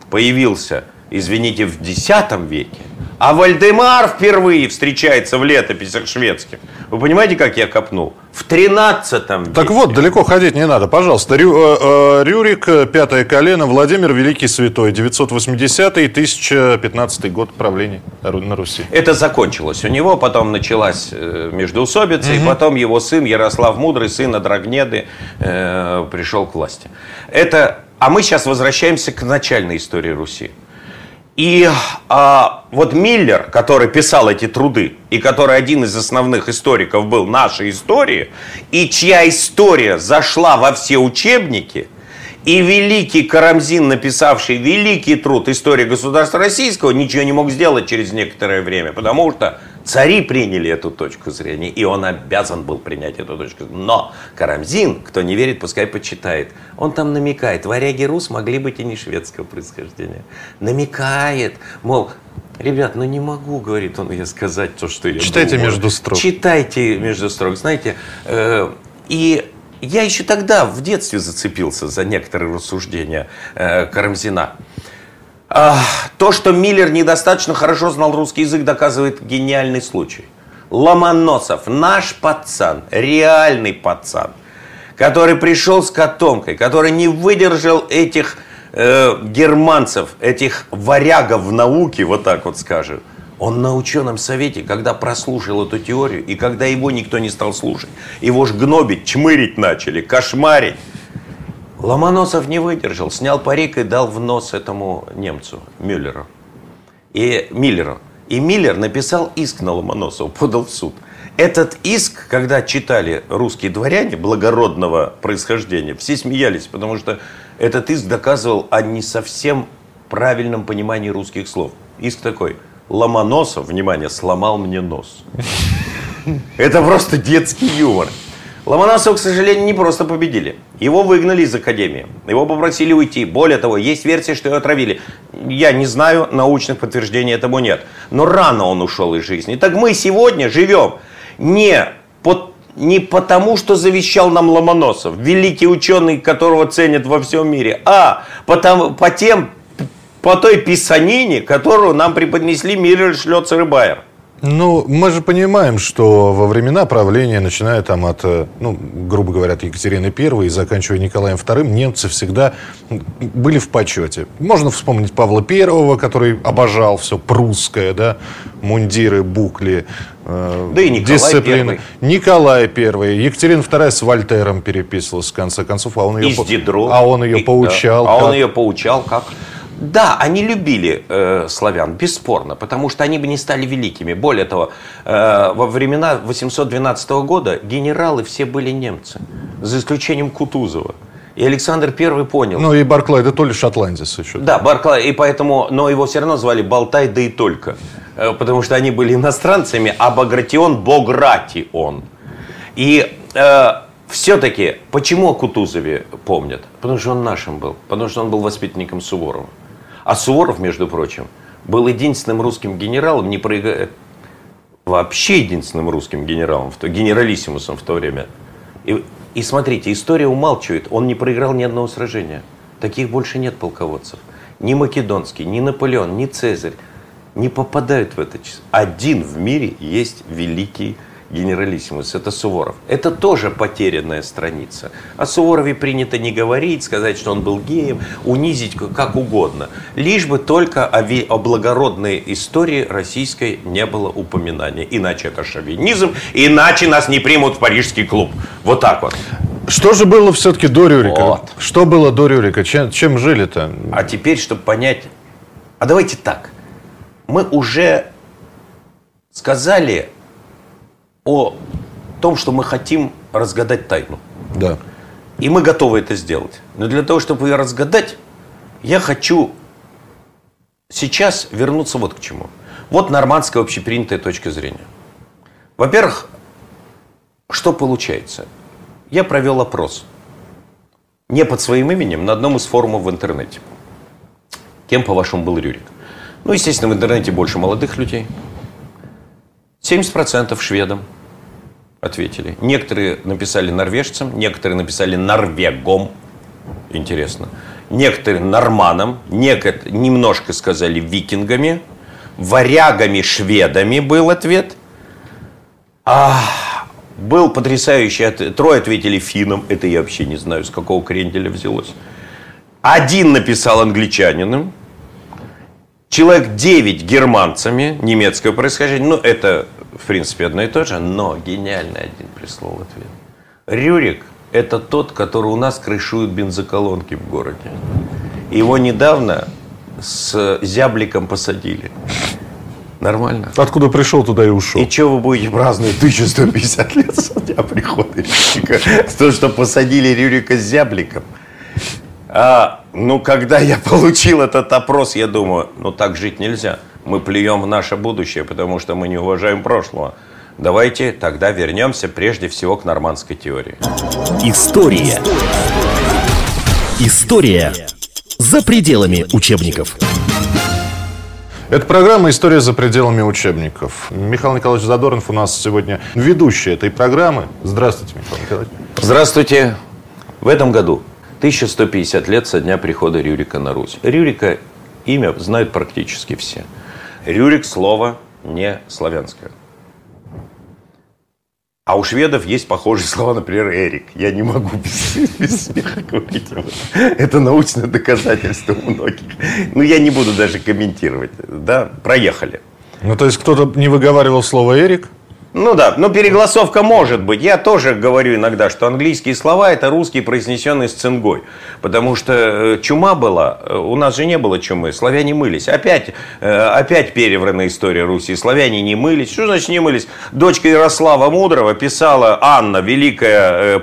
появился, 0.10 0.86
извините, 1.10 1.66
в 1.66 1.82
X 1.82 2.10
веке. 2.50 2.82
А 3.18 3.34
Вальдемар 3.34 4.10
впервые 4.10 4.68
встречается 4.68 5.38
в 5.38 5.46
летописях 5.46 6.06
шведских. 6.06 6.58
Вы 6.90 7.00
понимаете, 7.00 7.38
как 7.38 7.56
я 7.56 7.66
копнул? 7.66 8.14
В 8.34 8.44
13 8.44 9.14
веке. 9.14 9.52
Так 9.54 9.72
вот, 9.72 9.94
далеко 9.94 10.26
ходить 10.26 10.54
не 10.54 10.68
надо. 10.68 10.90
Пожалуйста, 10.90 11.38
Рю, 11.38 11.56
э, 11.56 11.78
э, 11.80 12.24
Рюрик, 12.26 12.66
пятое 12.92 13.24
колено, 13.24 13.68
Владимир 13.68 14.12
Великий 14.12 14.50
Святой, 14.50 14.92
980-1015 14.92 17.30
год 17.30 17.54
правления 17.54 18.02
на 18.22 18.58
Руси. 18.58 18.84
Это 18.92 19.14
закончилось 19.14 19.86
у 19.86 19.88
него, 19.88 20.18
потом 20.18 20.52
началась 20.52 21.08
э, 21.12 21.52
междоусобица, 21.54 22.32
угу. 22.32 22.40
и 22.42 22.46
потом 22.46 22.76
его 22.76 23.00
сын 23.00 23.24
Ярослав 23.24 23.78
Мудрый, 23.78 24.10
сын 24.10 24.36
Адрагнеды, 24.36 25.08
э, 25.40 26.06
пришел 26.12 26.46
к 26.46 26.56
власти. 26.56 26.90
Это, 27.32 27.86
а 28.00 28.10
мы 28.10 28.24
сейчас 28.24 28.46
возвращаемся 28.46 29.14
к 29.14 29.24
начальной 29.24 29.78
истории 29.78 30.12
Руси. 30.12 30.52
И 31.36 31.70
а, 32.08 32.64
вот 32.72 32.94
Миллер, 32.94 33.44
который 33.52 33.90
писал 33.90 34.30
эти 34.30 34.48
труды, 34.48 34.96
и 35.10 35.18
который 35.18 35.58
один 35.58 35.84
из 35.84 35.94
основных 35.94 36.48
историков 36.48 37.08
был 37.08 37.28
нашей 37.28 37.72
истории, 37.72 38.32
и 38.72 38.90
чья 38.90 39.28
история 39.28 40.00
зашла 40.00 40.56
во 40.56 40.72
все 40.72 40.98
учебники, 40.98 41.90
и 42.46 42.62
великий 42.62 43.24
Карамзин, 43.24 43.88
написавший 43.90 44.58
великий 44.58 45.16
труд 45.16 45.50
«История 45.50 45.86
государства 45.86 46.40
российского», 46.40 46.92
ничего 46.92 47.24
не 47.24 47.34
мог 47.34 47.50
сделать 47.50 47.88
через 47.88 48.14
некоторое 48.14 48.62
время, 48.62 48.94
потому 48.94 49.32
что 49.32 49.60
Цари 49.86 50.22
приняли 50.22 50.70
эту 50.72 50.90
точку 50.90 51.32
зрения, 51.32 51.70
и 51.70 51.84
он 51.84 52.04
обязан 52.06 52.64
был 52.64 52.80
принять 52.80 53.20
эту 53.20 53.38
точку 53.38 53.66
зрения. 53.66 53.84
Но 53.84 54.14
Карамзин, 54.36 55.02
кто 55.02 55.22
не 55.22 55.36
верит, 55.36 55.60
пускай 55.60 55.86
почитает. 55.86 56.52
Он 56.78 56.92
там 56.92 57.14
намекает, 57.14 57.66
варяги 57.66 58.04
рус 58.04 58.30
могли 58.32 58.58
быть 58.58 58.80
и 58.80 58.84
не 58.84 58.96
шведского 58.96 59.44
происхождения. 59.44 60.24
Намекает, 60.60 61.56
мол, 61.84 62.12
Ребят, 62.58 62.96
ну 62.96 63.04
не 63.04 63.20
могу, 63.20 63.60
говорит 63.60 64.00
он, 64.00 64.12
я 64.12 64.26
сказать 64.26 64.78
то, 64.78 64.88
что 64.88 65.10
я 65.10 65.20
Читайте 65.20 65.58
думаю. 65.58 65.72
между 65.72 65.90
строк. 65.90 66.18
Читайте 66.18 66.98
между 66.98 67.30
строк, 67.30 67.58
знаете. 67.58 67.96
Э, 68.24 68.72
и 69.10 69.52
я 69.82 70.04
еще 70.04 70.24
тогда 70.24 70.66
в 70.66 70.82
детстве 70.82 71.20
зацепился 71.20 71.88
за 71.88 72.06
некоторые 72.06 72.54
рассуждения 72.54 73.28
э, 73.56 73.86
Карамзина. 73.88 74.56
То, 75.48 76.32
что 76.32 76.52
Миллер 76.52 76.92
недостаточно 76.92 77.54
хорошо 77.54 77.90
знал 77.90 78.12
русский 78.12 78.42
язык, 78.42 78.64
доказывает 78.64 79.24
гениальный 79.24 79.82
случай. 79.82 80.26
Ломоносов, 80.72 81.68
наш 81.68 82.16
пацан, 82.16 82.84
реальный 82.90 83.74
пацан, 83.74 84.32
который 84.96 85.36
пришел 85.36 85.84
с 85.84 85.92
котомкой, 85.92 86.58
который 86.58 86.90
не 86.92 87.08
выдержал 87.08 87.86
этих 87.88 88.38
э, 88.74 89.16
германцев, 89.24 90.16
этих 90.20 90.66
варягов 90.72 91.44
в 91.44 91.52
науке, 91.52 92.04
вот 92.04 92.24
так 92.24 92.46
вот 92.46 92.58
скажем. 92.58 93.04
Он 93.38 93.62
на 93.62 93.76
ученом 93.76 94.18
совете, 94.18 94.64
когда 94.64 94.94
прослушал 94.94 95.68
эту 95.68 95.78
теорию, 95.78 96.26
и 96.26 96.36
когда 96.36 96.66
его 96.66 96.90
никто 96.90 97.20
не 97.20 97.30
стал 97.30 97.54
слушать, 97.54 97.90
его 98.22 98.46
ж 98.46 98.54
гнобить, 98.54 99.06
чмырить 99.06 99.58
начали, 99.58 100.02
кошмарить. 100.02 100.76
Ломоносов 101.80 102.48
не 102.48 102.60
выдержал, 102.60 103.12
снял 103.12 103.40
парик 103.40 103.78
и 103.78 103.84
дал 103.84 104.08
в 104.08 104.20
нос 104.20 104.54
этому 104.54 105.08
немцу, 105.14 105.62
Мюллеру. 105.80 106.26
И 107.14 107.48
Миллеру. 107.52 108.00
И 108.28 108.40
Миллер 108.40 108.76
написал 108.76 109.32
иск 109.36 109.62
на 109.62 109.74
Ломоносова, 109.74 110.30
подал 110.30 110.66
в 110.66 110.70
суд. 110.70 110.94
Этот 111.38 111.78
иск, 111.84 112.28
когда 112.28 112.62
читали 112.62 113.24
русские 113.30 113.72
дворяне 113.72 114.16
благородного 114.16 115.14
происхождения, 115.22 115.96
все 115.96 116.18
смеялись, 116.18 116.68
потому 116.68 116.98
что 116.98 117.20
этот 117.60 117.90
иск 117.90 118.08
доказывал 118.08 118.68
о 118.72 118.82
не 118.82 119.02
совсем 119.02 119.68
правильном 120.10 120.66
понимании 120.66 121.10
русских 121.10 121.48
слов. 121.48 121.72
Иск 122.00 122.22
такой. 122.22 122.58
Ломоносов, 122.88 123.68
внимание, 123.68 124.10
сломал 124.10 124.58
мне 124.58 124.80
нос. 124.80 125.24
Это 126.58 126.82
просто 126.82 127.18
детский 127.18 127.68
юмор. 127.68 128.08
Ломоносова, 128.66 129.16
к 129.16 129.20
сожалению, 129.20 129.64
не 129.66 129.74
просто 129.74 130.06
победили. 130.06 130.56
Его 130.80 131.04
выгнали 131.04 131.44
из 131.44 131.54
академии. 131.54 132.08
Его 132.28 132.48
попросили 132.48 132.94
уйти. 132.94 133.24
Более 133.24 133.60
того, 133.60 133.78
есть 133.78 134.06
версия, 134.06 134.34
что 134.34 134.50
его 134.50 134.58
отравили. 134.58 135.02
Я 135.48 135.72
не 135.72 135.86
знаю, 135.86 136.28
научных 136.32 136.80
подтверждений 136.80 137.34
этому 137.34 137.60
нет. 137.60 137.86
Но 138.10 138.26
рано 138.26 138.66
он 138.66 138.82
ушел 138.82 139.14
из 139.14 139.24
жизни. 139.24 139.56
Так 139.56 139.76
мы 139.76 139.94
сегодня 139.94 140.50
живем 140.50 140.96
не, 141.38 141.86
по, 142.24 142.52
не 142.76 143.00
потому, 143.00 143.56
что 143.56 143.76
завещал 143.76 144.32
нам 144.32 144.50
Ломоносов, 144.50 145.16
великий 145.18 145.68
ученый, 145.68 146.18
которого 146.18 146.66
ценят 146.66 147.06
во 147.06 147.22
всем 147.22 147.48
мире, 147.48 147.82
а 147.86 148.24
потому, 148.48 148.96
по, 148.96 149.12
тем, 149.12 149.52
по 150.24 150.38
той 150.38 150.58
писанине, 150.58 151.42
которую 151.42 151.94
нам 151.94 152.16
преподнесли 152.16 152.76
Миллер, 152.76 153.16
Шлёцер 153.16 153.62
и 153.62 153.66
Байер. 153.66 154.00
Ну, 154.48 154.86
мы 154.88 155.10
же 155.10 155.22
понимаем, 155.22 155.80
что 155.80 156.32
во 156.32 156.46
времена 156.46 156.86
правления, 156.86 157.40
начиная 157.40 157.82
там 157.82 158.06
от, 158.06 158.20
э, 158.24 158.46
ну, 158.60 158.78
грубо 159.08 159.34
говоря, 159.34 159.54
от 159.54 159.64
Екатерины 159.64 160.14
I 160.16 160.46
и 160.46 160.50
заканчивая 160.50 161.00
Николаем 161.00 161.38
II, 161.38 161.64
немцы 161.64 162.08
всегда 162.10 162.54
были 163.20 163.58
в 163.58 163.70
почете. 163.70 164.28
Можно 164.40 164.70
вспомнить 164.70 165.14
Павла 165.14 165.44
I, 165.50 165.98
который 165.98 166.40
обожал 166.44 166.98
все 166.98 167.18
прусское, 167.18 167.94
да, 167.94 168.18
мундиры, 168.62 169.24
букли, 169.24 169.88
э, 170.26 170.72
да 170.76 170.82
и 170.82 170.90
Николай 170.92 171.18
дисциплины. 171.18 171.72
I. 171.72 172.08
Николай 172.08 172.66
I. 172.68 173.18
Екатерина 173.18 173.62
II 173.62 173.90
с 173.90 174.02
Вольтером 174.04 174.62
переписывалась, 174.62 175.32
в 175.32 175.34
конце 175.34 175.66
концов, 175.66 175.98
а 175.98 176.04
он 176.04 176.20
ее, 176.20 176.36
по... 176.36 176.90
а 176.92 177.02
он 177.02 177.24
ее 177.24 177.40
и, 177.40 177.44
поучал. 177.44 178.06
Да. 178.06 178.14
А 178.14 178.20
как... 178.20 178.28
он 178.28 178.34
ее 178.34 178.48
поучал 178.48 179.02
как? 179.02 179.24
Да, 179.80 180.18
они 180.20 180.44
любили 180.44 181.04
э, 181.10 181.48
славян, 181.50 181.94
бесспорно, 181.94 182.56
потому 182.56 182.90
что 182.90 183.04
они 183.04 183.18
бы 183.18 183.28
не 183.28 183.38
стали 183.38 183.66
великими. 183.66 184.14
Более 184.14 184.46
того, 184.46 184.72
э, 185.04 185.54
во 185.54 185.68
времена 185.68 186.20
812 186.24 187.10
года 187.26 187.60
генералы 187.62 188.24
все 188.24 188.46
были 188.46 188.72
немцы, 188.72 189.20
за 189.62 189.80
исключением 189.80 190.30
Кутузова. 190.30 190.96
И 191.36 191.46
Александр 191.46 191.94
I 192.00 192.24
понял. 192.24 192.60
Ну 192.60 192.74
и 192.74 192.84
Барклай, 192.84 193.22
да 193.22 193.32
то 193.32 193.44
ли 193.44 193.52
шотландец 193.52 194.18
еще. 194.18 194.40
Да, 194.40 194.58
Барклай, 194.60 195.04
и 195.08 195.12
поэтому, 195.12 195.68
но 195.70 195.90
его 195.90 196.06
все 196.06 196.20
равно 196.20 196.38
звали 196.38 196.62
Болтай, 196.62 197.10
да 197.10 197.22
и 197.22 197.30
только. 197.30 197.76
Э, 198.16 198.34
потому 198.34 198.62
что 198.62 198.76
они 198.76 198.92
были 198.92 199.14
иностранцами, 199.14 199.94
а 199.98 200.12
Багратион 200.12 200.84
Богратион. 200.84 202.04
И 202.78 203.14
э, 203.34 203.68
все-таки, 204.08 204.78
почему 204.92 205.30
о 205.30 205.34
Кутузове 205.34 206.06
помнят? 206.24 206.62
Потому 206.80 207.00
что 207.00 207.12
он 207.12 207.24
нашим 207.24 207.58
был, 207.58 207.76
потому 207.90 208.10
что 208.10 208.22
он 208.22 208.30
был 208.30 208.40
воспитанником 208.40 209.02
Суворова. 209.02 209.48
А 210.06 210.16
Суворов, 210.16 210.60
между 210.60 210.88
прочим, 210.88 211.28
был 211.66 211.88
единственным 211.88 212.40
русским 212.40 212.78
генералом, 212.78 213.28
не 213.28 213.40
проиграв... 213.40 213.90
вообще 214.86 215.40
единственным 215.40 215.90
русским 215.90 216.28
генералом, 216.28 216.72
генералиссимусом 216.80 217.76
в 217.76 217.82
то 217.82 217.96
время. 217.96 218.28
И, 218.86 219.04
и 219.34 219.42
смотрите, 219.42 219.92
история 219.92 220.28
умалчивает, 220.28 220.88
он 220.92 221.08
не 221.08 221.16
проиграл 221.16 221.54
ни 221.54 221.64
одного 221.64 221.88
сражения. 221.88 222.44
Таких 222.80 223.10
больше 223.10 223.40
нет 223.40 223.58
полководцев. 223.58 224.20
Ни 224.60 224.76
Македонский, 224.76 225.44
ни 225.44 225.60
Наполеон, 225.60 226.16
ни 226.18 226.28
Цезарь 226.28 226.74
не 227.34 227.50
попадают 227.50 228.16
в 228.16 228.20
это 228.20 228.38
число. 228.38 228.64
Один 228.70 229.24
в 229.24 229.40
мире 229.40 229.74
есть 229.80 230.24
великий 230.30 230.98
генералиссимус, 231.36 232.16
это 232.16 232.32
Суворов. 232.32 232.76
Это 232.88 233.12
тоже 233.12 233.52
потерянная 233.52 234.24
страница. 234.24 234.92
О 235.18 235.26
Суворове 235.26 235.76
принято 235.76 236.18
не 236.18 236.32
говорить, 236.32 236.84
сказать, 236.84 237.18
что 237.18 237.32
он 237.32 237.42
был 237.42 237.60
геем, 237.60 238.00
унизить 238.24 238.76
как 238.96 239.16
угодно. 239.16 239.70
Лишь 239.96 240.26
бы 240.26 240.40
только 240.40 240.86
о, 240.86 241.02
о 241.02 241.38
благородной 241.38 242.24
истории 242.26 242.86
российской 242.90 243.60
не 243.66 243.86
было 243.86 244.10
упоминания. 244.10 244.88
Иначе 244.90 245.28
это 245.28 245.44
шовинизм, 245.44 246.16
иначе 246.34 246.88
нас 246.88 247.10
не 247.10 247.20
примут 247.20 247.56
в 247.56 247.60
парижский 247.60 248.06
клуб. 248.06 248.32
Вот 248.64 248.80
так 248.80 249.04
вот. 249.04 249.16
Что 249.68 249.94
же 249.94 250.06
было 250.06 250.32
все-таки 250.32 250.68
до 250.68 250.88
Рюрика? 250.88 251.22
Вот. 251.22 251.52
Что 251.58 251.86
было 251.86 252.12
до 252.12 252.28
Рюрика? 252.28 252.64
Чем, 252.64 252.92
чем 252.92 253.18
жили-то? 253.18 253.72
А 253.92 254.04
теперь, 254.04 254.38
чтобы 254.38 254.62
понять... 254.62 255.04
А 255.80 255.86
давайте 255.86 256.18
так. 256.18 256.52
Мы 257.28 257.44
уже 257.44 258.06
сказали 259.32 260.10
о 261.26 261.56
том, 262.22 262.38
что 262.38 262.52
мы 262.52 262.64
хотим 262.64 263.12
разгадать 263.34 263.88
тайну. 263.88 264.20
Да. 264.56 264.78
И 265.40 265.50
мы 265.50 265.62
готовы 265.62 266.00
это 266.00 266.16
сделать. 266.16 266.62
Но 266.76 266.88
для 266.88 267.02
того, 267.02 267.20
чтобы 267.20 267.50
ее 267.50 267.56
разгадать, 267.56 268.16
я 268.84 269.00
хочу 269.00 269.52
сейчас 270.90 271.48
вернуться 271.52 271.98
вот 271.98 272.14
к 272.14 272.20
чему. 272.20 272.48
Вот 272.90 273.10
нормандская 273.10 273.62
общепринятая 273.62 274.20
точка 274.20 274.52
зрения. 274.52 274.86
Во-первых, 275.78 276.30
что 277.50 277.74
получается? 277.74 278.46
Я 279.10 279.24
провел 279.24 279.60
опрос. 279.60 280.06
Не 281.28 281.44
под 281.44 281.60
своим 281.60 281.92
именем, 281.92 282.26
на 282.26 282.34
одном 282.34 282.56
из 282.56 282.66
форумов 282.66 283.02
в 283.02 283.10
интернете. 283.10 283.60
Кем, 284.88 285.04
по-вашему, 285.04 285.44
был 285.44 285.58
Рюрик? 285.58 285.82
Ну, 286.44 286.54
естественно, 286.54 286.94
в 286.94 286.96
интернете 286.96 287.32
больше 287.32 287.58
молодых 287.58 287.98
людей. 287.98 288.28
70% 289.86 290.60
шведам 290.60 291.04
ответили. 292.02 292.58
Некоторые 292.60 293.20
написали 293.24 293.70
норвежцам, 293.70 294.38
некоторые 294.38 294.78
написали 294.78 295.16
норвегом. 295.16 296.12
Интересно. 296.90 297.50
Некоторые 297.92 298.44
норманам, 298.44 299.20
некоторые 299.30 299.96
немножко 299.96 300.54
сказали 300.54 301.00
викингами, 301.00 301.82
варягами, 302.38 303.22
шведами 303.22 304.00
был 304.00 304.32
ответ. 304.32 304.76
А 306.04 306.42
был 307.18 307.52
потрясающий 307.52 308.24
ответ. 308.24 308.56
Трое 308.56 308.80
ответили 308.80 309.20
финном. 309.20 309.66
Это 309.70 309.86
я 309.86 310.00
вообще 310.00 310.26
не 310.26 310.38
знаю, 310.38 310.64
с 310.64 310.72
какого 310.72 311.04
кренделя 311.04 311.52
взялось. 311.52 311.94
Один 312.82 313.34
написал 313.34 313.82
англичанином. 313.82 314.74
Человек 316.10 316.56
9 316.56 317.04
германцами 317.04 317.98
немецкого 318.02 318.54
происхождения. 318.54 319.06
Ну, 319.06 319.18
это 319.18 319.68
в 319.96 320.06
принципе, 320.06 320.46
одно 320.46 320.62
и 320.64 320.68
то 320.68 320.86
же, 320.86 321.00
но 321.00 321.38
гениальный 321.38 322.02
один 322.02 322.28
прислал 322.36 322.74
ответ. 322.74 323.08
Рюрик– 323.66 324.24
это 324.52 324.80
тот, 324.80 325.12
который 325.12 325.48
у 325.48 325.56
нас 325.56 325.80
крышует 325.80 326.32
бензоколонки 326.32 327.16
в 327.16 327.28
городе. 327.30 327.72
Его 328.52 328.78
недавно 328.78 329.48
с 330.00 330.60
зябликом 330.62 331.28
посадили. 331.28 331.92
Нормально. 333.00 333.52
Откуда 333.56 333.90
пришел, 333.90 334.24
туда 334.24 334.46
и 334.46 334.50
ушел. 334.50 334.82
И 334.82 334.90
что 334.90 335.08
вы 335.08 335.20
будете 335.20 335.50
праздновать 335.50 335.98
1150 335.98 336.96
лет 336.96 337.16
со 337.16 337.40
дня 337.40 337.64
прихода 337.64 338.22
Рюрика? 338.22 338.80
То, 339.18 339.32
что 339.32 339.50
посадили 339.50 340.10
Рюрика 340.10 340.58
с 340.58 340.62
зябликом. 340.62 341.24
А, 342.28 342.84
ну, 342.94 343.20
когда 343.20 343.60
я 343.60 343.78
получил 343.78 344.42
этот 344.42 344.72
опрос, 344.74 345.16
я 345.16 345.28
думаю, 345.28 345.70
ну 345.78 345.92
так 345.92 346.18
жить 346.18 346.40
нельзя 346.40 346.80
мы 347.06 347.20
плюем 347.20 347.62
в 347.62 347.68
наше 347.68 347.96
будущее, 347.96 348.44
потому 348.44 348.80
что 348.80 348.96
мы 348.96 349.08
не 349.08 349.18
уважаем 349.18 349.64
прошлого. 349.64 350.16
Давайте 350.58 351.12
тогда 351.12 351.52
вернемся 351.52 352.08
прежде 352.10 352.48
всего 352.48 352.78
к 352.78 352.86
нормандской 352.86 353.36
теории. 353.36 353.76
История. 354.44 355.22
История 357.00 357.74
за 358.38 358.64
пределами 358.64 359.26
учебников. 359.34 359.96
Это 361.70 361.86
программа 361.86 362.30
«История 362.30 362.62
за 362.62 362.74
пределами 362.74 363.22
учебников». 363.22 364.12
Михаил 364.12 364.56
Николаевич 364.56 364.86
Задорнов 364.86 365.30
у 365.30 365.34
нас 365.34 365.60
сегодня 365.60 366.00
ведущий 366.14 366.72
этой 366.72 366.92
программы. 366.92 367.48
Здравствуйте, 367.64 368.14
Михаил 368.16 368.42
Николаевич. 368.44 368.74
Здравствуйте. 368.98 369.76
В 370.42 370.48
этом 370.48 370.72
году 370.72 371.02
1150 371.40 372.28
лет 372.28 372.48
со 372.48 372.62
дня 372.62 372.78
прихода 372.78 373.20
Рюрика 373.20 373.58
на 373.58 373.74
Русь. 373.74 373.98
Рюрика 374.04 374.60
имя 375.06 375.34
знают 375.38 375.72
практически 375.72 376.36
все. 376.36 376.66
Рюрик 377.26 377.66
слово 377.66 378.20
не 378.44 378.82
славянское. 378.88 379.52
А 381.88 381.98
у 381.98 382.04
шведов 382.04 382.46
есть 382.46 382.68
похожие 382.68 383.08
слова, 383.08 383.34
например, 383.34 383.70
Эрик. 383.70 384.06
Я 384.16 384.32
не 384.32 384.44
могу 384.44 384.70
без, 384.84 385.16
без 385.40 385.66
смеха 385.66 386.02
говорить. 386.02 386.48
Это 386.96 387.40
научное 387.40 387.88
доказательство 387.88 388.74
у 388.74 388.92
многих. 388.92 389.28
Ну, 389.74 389.82
я 389.82 389.98
не 390.00 390.12
буду 390.12 390.34
даже 390.34 390.60
комментировать. 390.60 391.32
Да, 391.48 391.92
проехали. 392.04 392.62
Ну, 393.02 393.16
то 393.16 393.26
есть 393.26 393.38
кто-то 393.38 393.78
не 393.78 393.88
выговаривал 393.88 394.44
слово 394.44 394.80
Эрик? 394.80 395.10
Ну 395.58 395.74
да, 395.74 395.94
но 395.96 396.10
перегласовка 396.10 396.84
может 396.84 397.22
быть. 397.22 397.42
Я 397.42 397.58
тоже 397.58 397.96
говорю 397.96 398.36
иногда, 398.36 398.70
что 398.70 398.88
английские 398.88 399.36
слова 399.36 399.72
это 399.72 399.90
русские, 399.90 400.22
произнесенные 400.22 400.90
с 400.90 400.94
цингой. 400.94 401.44
Потому 401.82 402.18
что 402.18 402.34
э, 402.34 402.80
чума 402.82 403.16
была, 403.16 403.60
э, 403.64 403.74
у 403.74 403.96
нас 403.96 404.18
же 404.18 404.26
не 404.26 404.38
было 404.38 404.60
чумы, 404.60 404.92
славяне 404.92 405.34
мылись. 405.34 405.70
Опять, 405.70 406.10
э, 406.42 406.52
опять 406.52 407.14
перевранная 407.14 407.68
история 407.68 408.04
Руси. 408.04 408.36
Славяне 408.36 408.82
не 408.82 408.96
мылись. 408.96 409.32
Что 409.32 409.46
значит 409.46 409.70
не 409.70 409.80
мылись? 409.80 410.10
Дочка 410.34 410.68
Ярослава 410.68 411.30
Мудрого 411.30 411.74
писала 411.74 412.38
Анна, 412.42 412.82
великая 412.82 413.80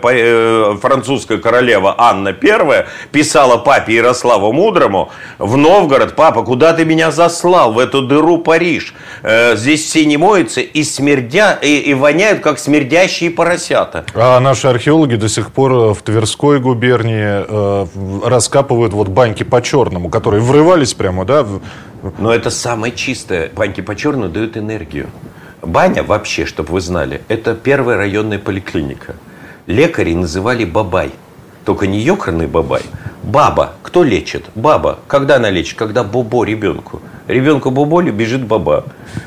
французская 0.76 1.38
королева 1.38 1.94
Анна 1.96 2.36
I, 2.38 2.84
писала 3.12 3.56
папе 3.56 3.94
Ярославу 3.94 4.52
Мудрому 4.52 5.10
в 5.38 5.56
Новгород, 5.56 6.16
папа, 6.16 6.42
куда 6.42 6.74
ты 6.74 6.84
меня 6.84 7.10
заслал, 7.10 7.72
в 7.72 7.78
эту 7.78 8.02
дыру 8.02 8.36
Париж? 8.36 8.92
Здесь 9.22 9.86
все 9.86 10.04
не 10.04 10.18
моются 10.18 10.60
и 10.60 10.84
смердя 10.84 11.60
и, 11.62 11.78
и 11.78 11.94
воняют, 11.94 12.40
как 12.40 12.58
смердящие 12.58 13.30
поросята. 13.30 14.04
А 14.14 14.40
наши 14.40 14.66
археологи 14.66 15.14
до 15.14 15.28
сих 15.28 15.52
пор 15.52 15.72
э, 15.72 15.94
в 15.94 16.02
Тверской 16.02 16.58
губернии 16.58 17.44
э, 17.46 17.86
раскапывают 18.28 18.92
вот 18.92 19.08
баньки 19.08 19.44
по-черному, 19.44 20.10
которые 20.10 20.42
врывались 20.42 20.92
прямо, 20.92 21.24
да? 21.24 21.46
Но 22.18 22.34
это 22.34 22.50
самое 22.50 22.92
чистое. 22.92 23.50
Баньки 23.54 23.80
по-черному 23.80 24.28
дают 24.28 24.56
энергию. 24.56 25.08
Баня 25.62 26.02
вообще, 26.02 26.46
чтобы 26.46 26.72
вы 26.72 26.80
знали, 26.80 27.22
это 27.28 27.54
первая 27.54 27.96
районная 27.96 28.40
поликлиника. 28.40 29.14
Лекари 29.68 30.14
называли 30.14 30.64
бабай. 30.64 31.12
Только 31.64 31.86
не 31.86 32.00
ёкарный 32.00 32.48
бабай. 32.48 32.82
Баба. 33.22 33.74
Кто 33.84 34.02
лечит? 34.02 34.46
Баба. 34.56 34.98
Когда 35.06 35.36
она 35.36 35.50
лечит? 35.50 35.78
Когда 35.78 36.02
бобо 36.02 36.42
ребенку. 36.42 37.00
Ребенку 37.28 37.70
боболи 37.70 38.10
бежит 38.10 38.44
баба. 38.44 38.84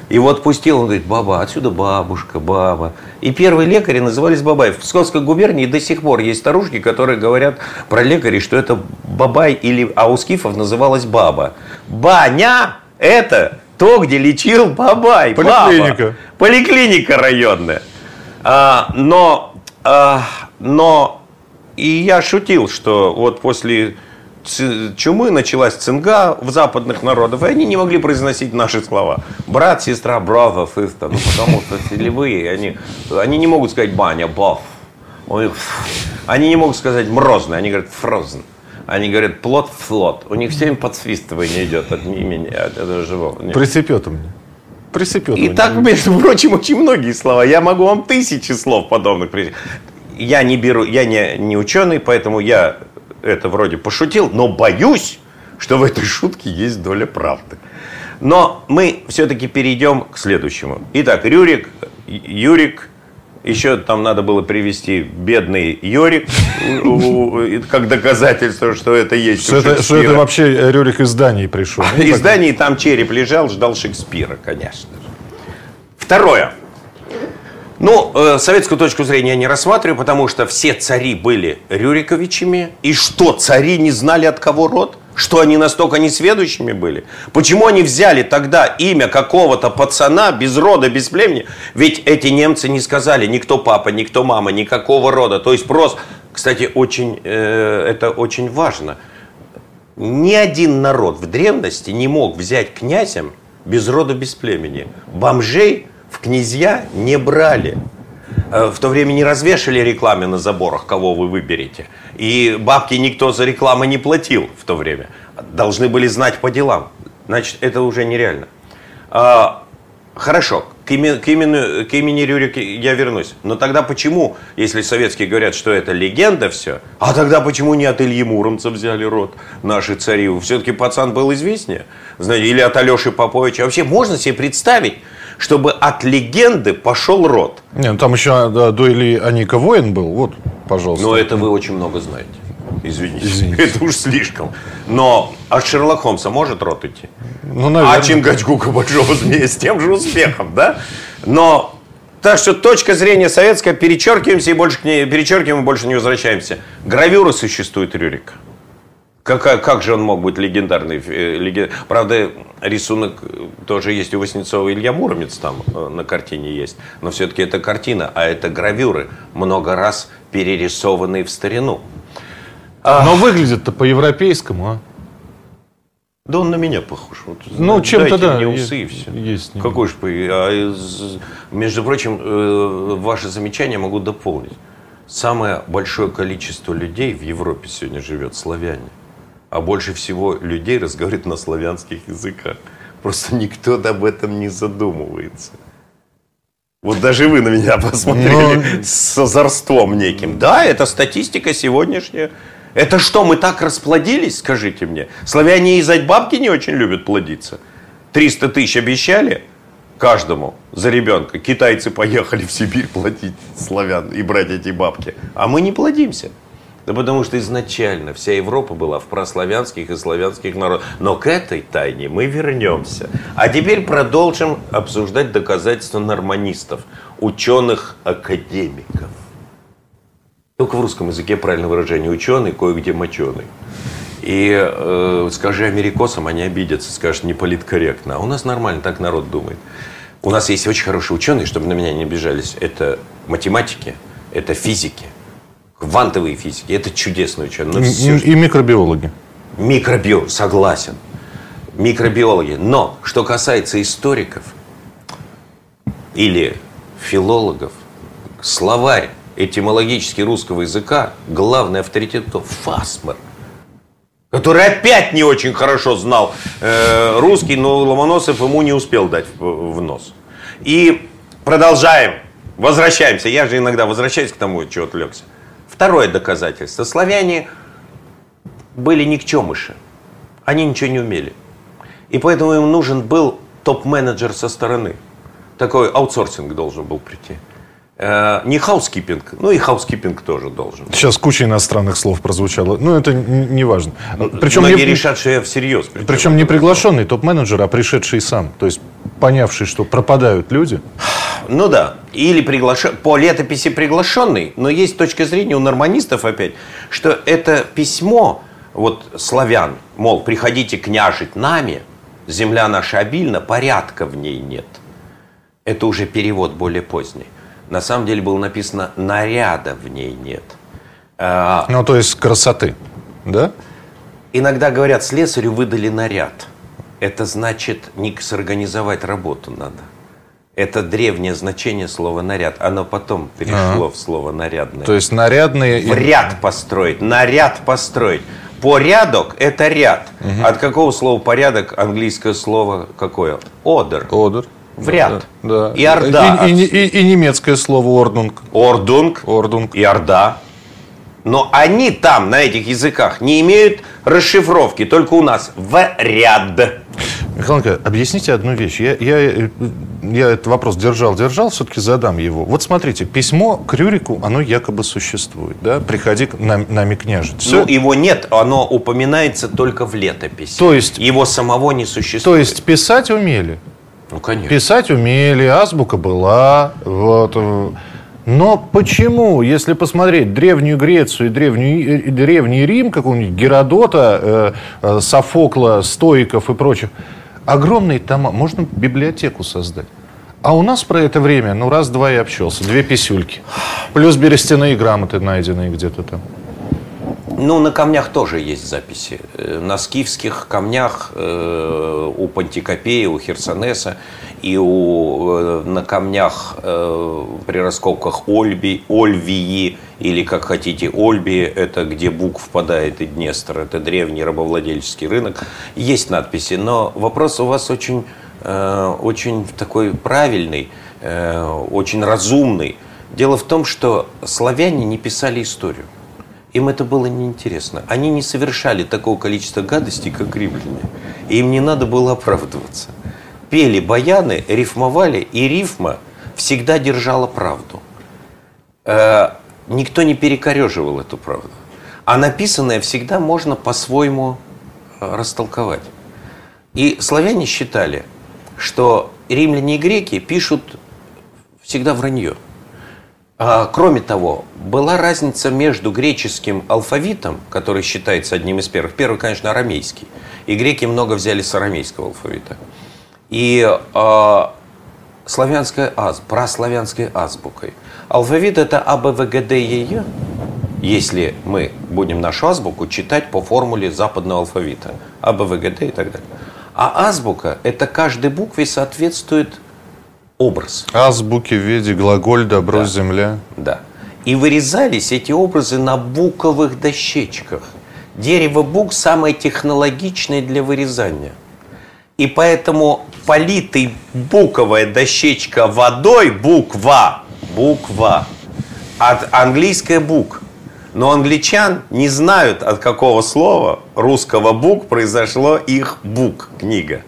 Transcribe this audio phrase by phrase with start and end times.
[0.09, 2.93] И вот пустил, он говорит, баба, отсюда бабушка, баба.
[3.21, 4.71] И первые лекари назывались бабай.
[4.71, 9.53] В Псковской губернии до сих пор есть старушки, которые говорят про лекарей, что это бабай,
[9.53, 11.53] или, а у скифов называлась баба.
[11.87, 16.03] Баня– это то, где лечил бабай, Поликлиника.
[16.03, 16.15] Баба.
[16.37, 17.81] Поликлиника районная.
[18.43, 20.23] А, но, а,
[20.59, 21.21] но
[21.77, 23.95] и я шутил, что вот после
[24.95, 29.23] чумы началась цинга в западных народах, и они не могли произносить наши слова.
[29.47, 31.09] Брат, сестра, brother, sister.
[31.11, 32.77] Ну, потому что селевые, они,
[33.11, 34.61] они не могут сказать баня, баф.
[36.27, 38.43] Они не могут сказать морозный, они говорят frozen.
[38.87, 40.25] Они говорят плод, флот.
[40.29, 43.51] У них всем подсвистывание идет от имени, от этого живого.
[43.51, 44.31] Присыпет у меня.
[44.93, 45.37] Присыпет.
[45.37, 47.43] И так, между прочим, очень многие слова.
[47.43, 49.55] Я могу вам тысячи слов подобных присыпать
[50.17, 52.77] я не беру, я не, не ученый, поэтому я
[53.25, 55.19] это вроде пошутил, но боюсь,
[55.57, 57.57] что в этой шутке есть доля правды.
[58.21, 60.81] Но мы все-таки перейдем к следующему.
[60.93, 61.69] Итак, Рюрик,
[62.07, 62.89] Юрик,
[63.43, 66.27] еще там надо было привести бедный Йорик,
[67.69, 71.83] как доказательство, что это есть что это, что это вообще Рюрик из Дании пришел.
[71.97, 75.09] Из Дании там череп лежал, ждал Шекспира, конечно же.
[75.97, 76.53] Второе.
[77.79, 82.69] Ну, э, советскую точку зрения я не рассматриваю, потому что все цари были Рюриковичами.
[82.83, 84.97] И что, цари не знали от кого род?
[85.13, 87.05] Что они настолько несведущими были?
[87.31, 91.45] Почему они взяли тогда имя какого-то пацана без рода, без племени?
[91.73, 95.39] Ведь эти немцы не сказали никто папа, никто мама, никакого рода.
[95.39, 95.99] То есть просто,
[96.31, 98.97] кстати, очень, э, это очень важно.
[99.95, 103.33] Ни один народ в древности не мог взять князем
[103.63, 104.87] без рода, без племени.
[105.07, 107.77] Бомжей в князья не брали.
[108.51, 111.87] Э, в то время не развешали рекламы на заборах, кого вы выберете.
[112.17, 115.09] И бабки никто за рекламу не платил в то время.
[115.51, 116.87] Должны были знать по делам.
[117.27, 118.47] Значит, это уже нереально.
[119.09, 119.63] А,
[120.15, 123.35] хорошо, к имени, к, имени, к имени Рюрика я вернусь.
[123.43, 127.99] Но тогда почему, если советские говорят, что это легенда все, а тогда почему не от
[127.99, 130.29] Ильи Муромца взяли род наши цари?
[130.39, 131.85] Все-таки пацан был известнее.
[132.19, 133.63] Знаете, или от Алеши Поповича.
[133.63, 134.99] Вообще можно себе представить,
[135.37, 137.61] чтобы от легенды пошел род.
[137.73, 140.33] Не, ну там еще да, до Ильи Аника воин был, вот,
[140.67, 141.05] пожалуйста.
[141.05, 142.29] Но это вы очень много знаете.
[142.83, 143.25] Извините.
[143.25, 143.63] Извините.
[143.63, 144.51] Это уж слишком.
[144.87, 147.09] Но от Шерлок Холмса может рот идти?
[147.43, 147.97] Ну, наверное.
[147.97, 150.79] А Чингачгука Большого Змея с тем же успехом, да?
[151.25, 151.75] Но
[152.21, 156.59] так что точка зрения советская, перечеркиваемся и больше к ней, перечеркиваем и больше не возвращаемся.
[156.83, 158.33] Гравюра существует Рюрика.
[159.25, 161.01] Как, как же он мог быть легендарный?
[161.03, 161.71] Э, леген...
[161.87, 162.29] Правда,
[162.61, 163.23] рисунок
[163.65, 164.71] тоже есть у Васнецова.
[164.71, 166.77] Илья Муромец там э, на картине есть.
[167.01, 171.81] Но все-таки это картина, а это гравюры, много раз перерисованные в старину.
[172.83, 174.77] Но выглядит-то по-европейскому, а?
[176.27, 177.23] Да он на меня похож.
[177.25, 178.35] Вот, ну, чем-то да.
[178.35, 179.09] мне усы и все.
[179.09, 179.53] Есть.
[179.59, 179.95] Какой же...
[180.03, 180.75] А,
[181.49, 184.53] между прочим, э, ваше замечание могу дополнить.
[185.07, 188.83] Самое большое количество людей в Европе сегодня живет славяне
[189.49, 192.57] а больше всего людей разговаривает на славянских языках.
[193.01, 195.51] Просто никто об этом не задумывается.
[196.81, 198.53] Вот даже вы на меня посмотрели Но...
[198.55, 200.37] Ну, с озорством неким.
[200.37, 202.31] Да, это статистика сегодняшняя.
[202.75, 205.07] Это что, мы так расплодились, скажите мне?
[205.25, 207.59] Славяне из бабки не очень любят плодиться.
[208.11, 209.43] 300 тысяч обещали
[209.97, 211.39] каждому за ребенка.
[211.39, 215.15] Китайцы поехали в Сибирь платить славян и брать эти бабки.
[215.33, 216.31] А мы не плодимся.
[216.85, 220.85] Да потому что изначально вся Европа была в прославянских и славянских народах.
[220.99, 223.09] Но к этой тайне мы вернемся.
[223.35, 226.81] А теперь продолжим обсуждать доказательства норманистов,
[227.19, 229.09] ученых-академиков.
[230.57, 233.45] Только в русском языке правильное выражение ученый, кое-где моченый.
[234.21, 238.15] И э, скажи америкосам, они обидятся, скажут, не политкорректно.
[238.15, 239.57] А у нас нормально, так народ думает.
[240.21, 242.55] У нас есть очень хорошие ученые, чтобы на меня не обижались.
[242.59, 243.95] Это математики,
[244.31, 245.05] это физики,
[245.79, 246.73] квантовые физики.
[246.73, 247.79] Это чудесные ученые.
[247.79, 249.11] Но все, И, и микробиологи.
[249.57, 250.95] Микробио, согласен.
[251.73, 252.53] Микробиологи.
[252.53, 254.43] Но, что касается историков
[256.13, 256.57] или
[256.99, 257.71] филологов,
[258.41, 263.17] словарь этимологически русского языка, главный авторитет то Фасмер,
[264.29, 269.73] который опять не очень хорошо знал э, русский, но Ломоносов ему не успел дать в,
[269.73, 270.13] в нос.
[270.61, 271.07] И
[271.43, 272.13] продолжаем,
[272.57, 273.29] возвращаемся.
[273.29, 275.23] Я же иногда возвращаюсь к тому, чего отвлекся.
[275.75, 276.85] Второе доказательство.
[276.85, 277.49] Славяне
[278.77, 279.75] были никчемыши.
[280.45, 281.33] Они ничего не умели.
[282.09, 284.95] И поэтому им нужен был топ-менеджер со стороны.
[285.57, 287.35] Такой аутсорсинг должен был прийти.
[287.97, 290.85] Э, не housekeeping, ну и housekeeping тоже должен.
[290.93, 292.77] Сейчас куча иностранных слов прозвучало.
[292.77, 293.93] Ну, это не важно.
[294.41, 295.87] Причем Многие не, решат, что я всерьез.
[296.07, 298.51] причем не приглашенный топ-менеджер, а пришедший сам.
[298.59, 298.79] То есть
[299.19, 300.79] понявший, что пропадают люди.
[301.49, 301.95] Ну да.
[302.13, 302.85] Или приглаш...
[303.03, 306.53] по летописи приглашенный, но есть точка зрения у норманистов опять,
[306.89, 311.81] что это письмо вот славян, мол, приходите княжить нами,
[312.27, 314.65] земля наша обильна, порядка в ней нет.
[315.63, 317.27] Это уже перевод более поздний.
[317.69, 320.43] На самом деле было написано наряда в ней нет.
[321.17, 322.75] А, Ну, то есть красоты.
[323.23, 323.51] Да?
[324.33, 326.47] Иногда говорят, слесарю выдали наряд.
[326.99, 329.81] Это значит, не сорганизовать работу надо.
[330.55, 332.55] Это древнее значение слова наряд.
[332.59, 334.85] Оно потом перешло в слово нарядное.
[334.85, 335.81] То есть нарядные...
[335.85, 338.21] В ряд построить, наряд построить.
[338.61, 340.07] Порядок– это ряд.
[340.43, 343.39] От какого слова порядок английское слово какое?
[343.65, 344.07] Ордер.
[344.09, 344.45] Одер.
[344.77, 345.25] В ряд.
[345.43, 345.73] Да.
[345.75, 346.45] И орда.
[346.47, 348.41] И, и- и- и немецкое слово ордунг.
[348.53, 349.23] Ordnung.
[349.27, 349.75] Ordnung.
[349.75, 350.37] И орда.
[351.25, 356.81] Но они там, на этих языках, не имеют расшифровки, только у нас в ряд.
[357.45, 358.79] Михаил Николаевич, объясните одну вещь.
[358.79, 359.49] Я, я, э,
[360.01, 362.43] я этот вопрос держал, держал, все-таки задам его.
[362.43, 365.79] Вот смотрите, письмо к Рюрику, оно якобы существует, да?
[365.79, 367.39] Приходи к нам, нами княжить.
[367.41, 370.57] Всё- Ну, его нет, оно упоминается только в летописи.
[370.57, 372.23] То есть- Его самого не существует.
[372.23, 373.59] То есть писать умели?
[374.09, 374.49] Ну, конечно.
[374.49, 376.73] Писать умели, азбука была.
[376.83, 377.33] Вот.
[377.35, 377.69] э.
[378.25, 384.99] Но почему, если посмотреть Древнюю Грецию и Древнюю, и Древний Рим, какого-нибудь Геродота, э, э,
[384.99, 386.89] Софокла, Стоиков и прочих,
[387.45, 389.87] огромные тома, можно библиотеку создать.
[390.41, 393.41] А у нас про это время, ну, раз-два и общался, две писюльки.
[393.93, 396.21] Плюс берестяные грамоты найденные где-то там.
[397.37, 399.19] Ну, на камнях тоже есть записи.
[399.33, 403.97] Э, На скифских камнях э, у Пантикопея, у Херсонеса
[404.41, 411.83] и у, э, на камнях э, при раскопках Ольби, Ольвии или, как хотите, Ольби, это
[411.83, 415.43] где Буг впадает и Днестр, это древний рабовладельческий рынок.
[415.75, 418.05] Есть надписи, но вопрос у вас очень,
[418.41, 420.69] э, очень такой правильный,
[421.01, 422.77] э, очень разумный.
[423.11, 425.85] Дело в том, что славяне не писали историю.
[426.55, 427.83] Им это было неинтересно.
[427.89, 430.79] Они не совершали такого количества гадостей, как римляне.
[431.27, 432.91] И им не надо было оправдываться.
[433.49, 435.97] Пели баяны, рифмовали, и рифма
[436.37, 437.81] всегда держала правду.
[438.85, 439.31] Э,
[439.67, 441.51] никто не перекореживал эту правду.
[442.05, 444.37] А написанное всегда можно по-своему
[445.01, 445.83] э, растолковать.
[446.73, 448.05] И славяне считали,
[448.55, 450.79] что римляне и греки пишут
[451.61, 452.37] всегда вранье.
[453.37, 458.93] А, Кроме того, была разница между греческим алфавитом, который считается одним из первых.
[458.93, 460.07] Первый, конечно, арамейский.
[460.45, 462.55] И греки много взяли с арамейского алфавита.
[463.29, 464.55] И а,
[465.25, 467.73] славянская аз, прославянской азбукой.
[468.07, 470.03] Алфавит это А, Б, В, Г, Д, Е, Е.
[470.81, 474.93] Если мы будем нашу азбуку читать по формуле западного алфавита.
[475.19, 476.27] А, Б, В, Г, Д и так далее.
[476.73, 479.59] А азбука это каждой букве соответствует
[480.37, 480.85] образ.
[480.93, 482.85] Азбуки в виде глаголь, добро, Да.
[482.85, 483.39] земля.
[483.57, 483.79] Да.
[484.25, 487.61] И вырезались эти образы на буковых дощечках.
[488.15, 491.33] Дерево бук самое технологичное для вырезания.
[492.17, 497.23] И поэтому политый буковая дощечка водой, буква,
[497.55, 498.25] буква,
[498.97, 500.41] от английская бук.
[500.93, 507.01] Но англичан не знают, от какого слова русского бук произошло их бук, книга.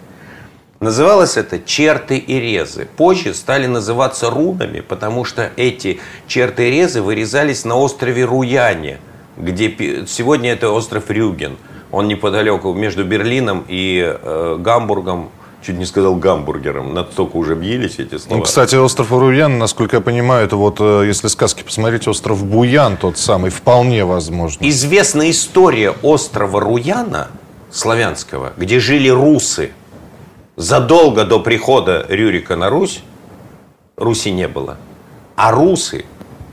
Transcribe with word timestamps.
Называлось 0.80 1.38
это 1.38 1.60
черты 1.60 2.18
и 2.18 2.40
резы. 2.40 2.88
Позже 2.98 3.34
стали 3.34 3.66
называться 3.66 4.30
рунами, 4.30 4.82
потому 4.82 5.26
что 5.26 5.52
эти 5.56 6.00
черты 6.28 6.68
и 6.68 6.72
резы 6.72 7.02
вырезались 7.02 7.66
на 7.66 7.76
острове 7.76 8.26
Руяне, 8.26 9.00
где 9.38 10.06
сегодня 10.08 10.52
это 10.52 10.70
остров 10.70 11.10
Рюген. 11.10 11.58
Он 11.92 12.08
неподалеку 12.08 12.74
между 12.74 13.06
Берлином 13.06 13.66
и 13.68 14.04
э, 14.06 14.58
Гамбургом. 14.60 15.30
Чуть 15.66 15.78
не 15.78 15.86
сказал 15.86 16.16
гамбургером. 16.16 16.94
Настолько 16.94 17.36
уже 17.36 17.54
объелись 17.54 17.98
эти 17.98 18.18
слова. 18.20 18.38
Ну, 18.38 18.44
кстати, 18.44 18.76
остров 18.76 19.12
Руян, 19.12 19.58
насколько 19.58 19.98
я 19.98 20.02
понимаю, 20.02 20.46
это 20.46 20.56
вот, 20.56 20.78
э, 20.80 21.06
если 21.08 21.28
сказки 21.28 21.64
посмотреть, 21.64 22.08
остров 22.08 22.46
Буян 22.46 22.96
тот 22.96 23.18
самый, 23.18 23.50
вполне 23.50 24.06
возможно. 24.06 24.64
Известна 24.70 25.30
история 25.32 25.96
острова 26.04 26.62
Руяна, 26.62 27.30
славянского, 27.72 28.54
где 28.56 28.80
жили 28.80 29.10
русы. 29.10 29.72
Задолго 30.60 31.24
до 31.24 31.40
прихода 31.40 32.04
Рюрика 32.10 32.56
на 32.56 32.72
Русь 32.72 33.04
Руси 33.96 34.32
не 34.32 34.48
было. 34.48 34.78
А 35.36 35.52
русы, 35.52 36.06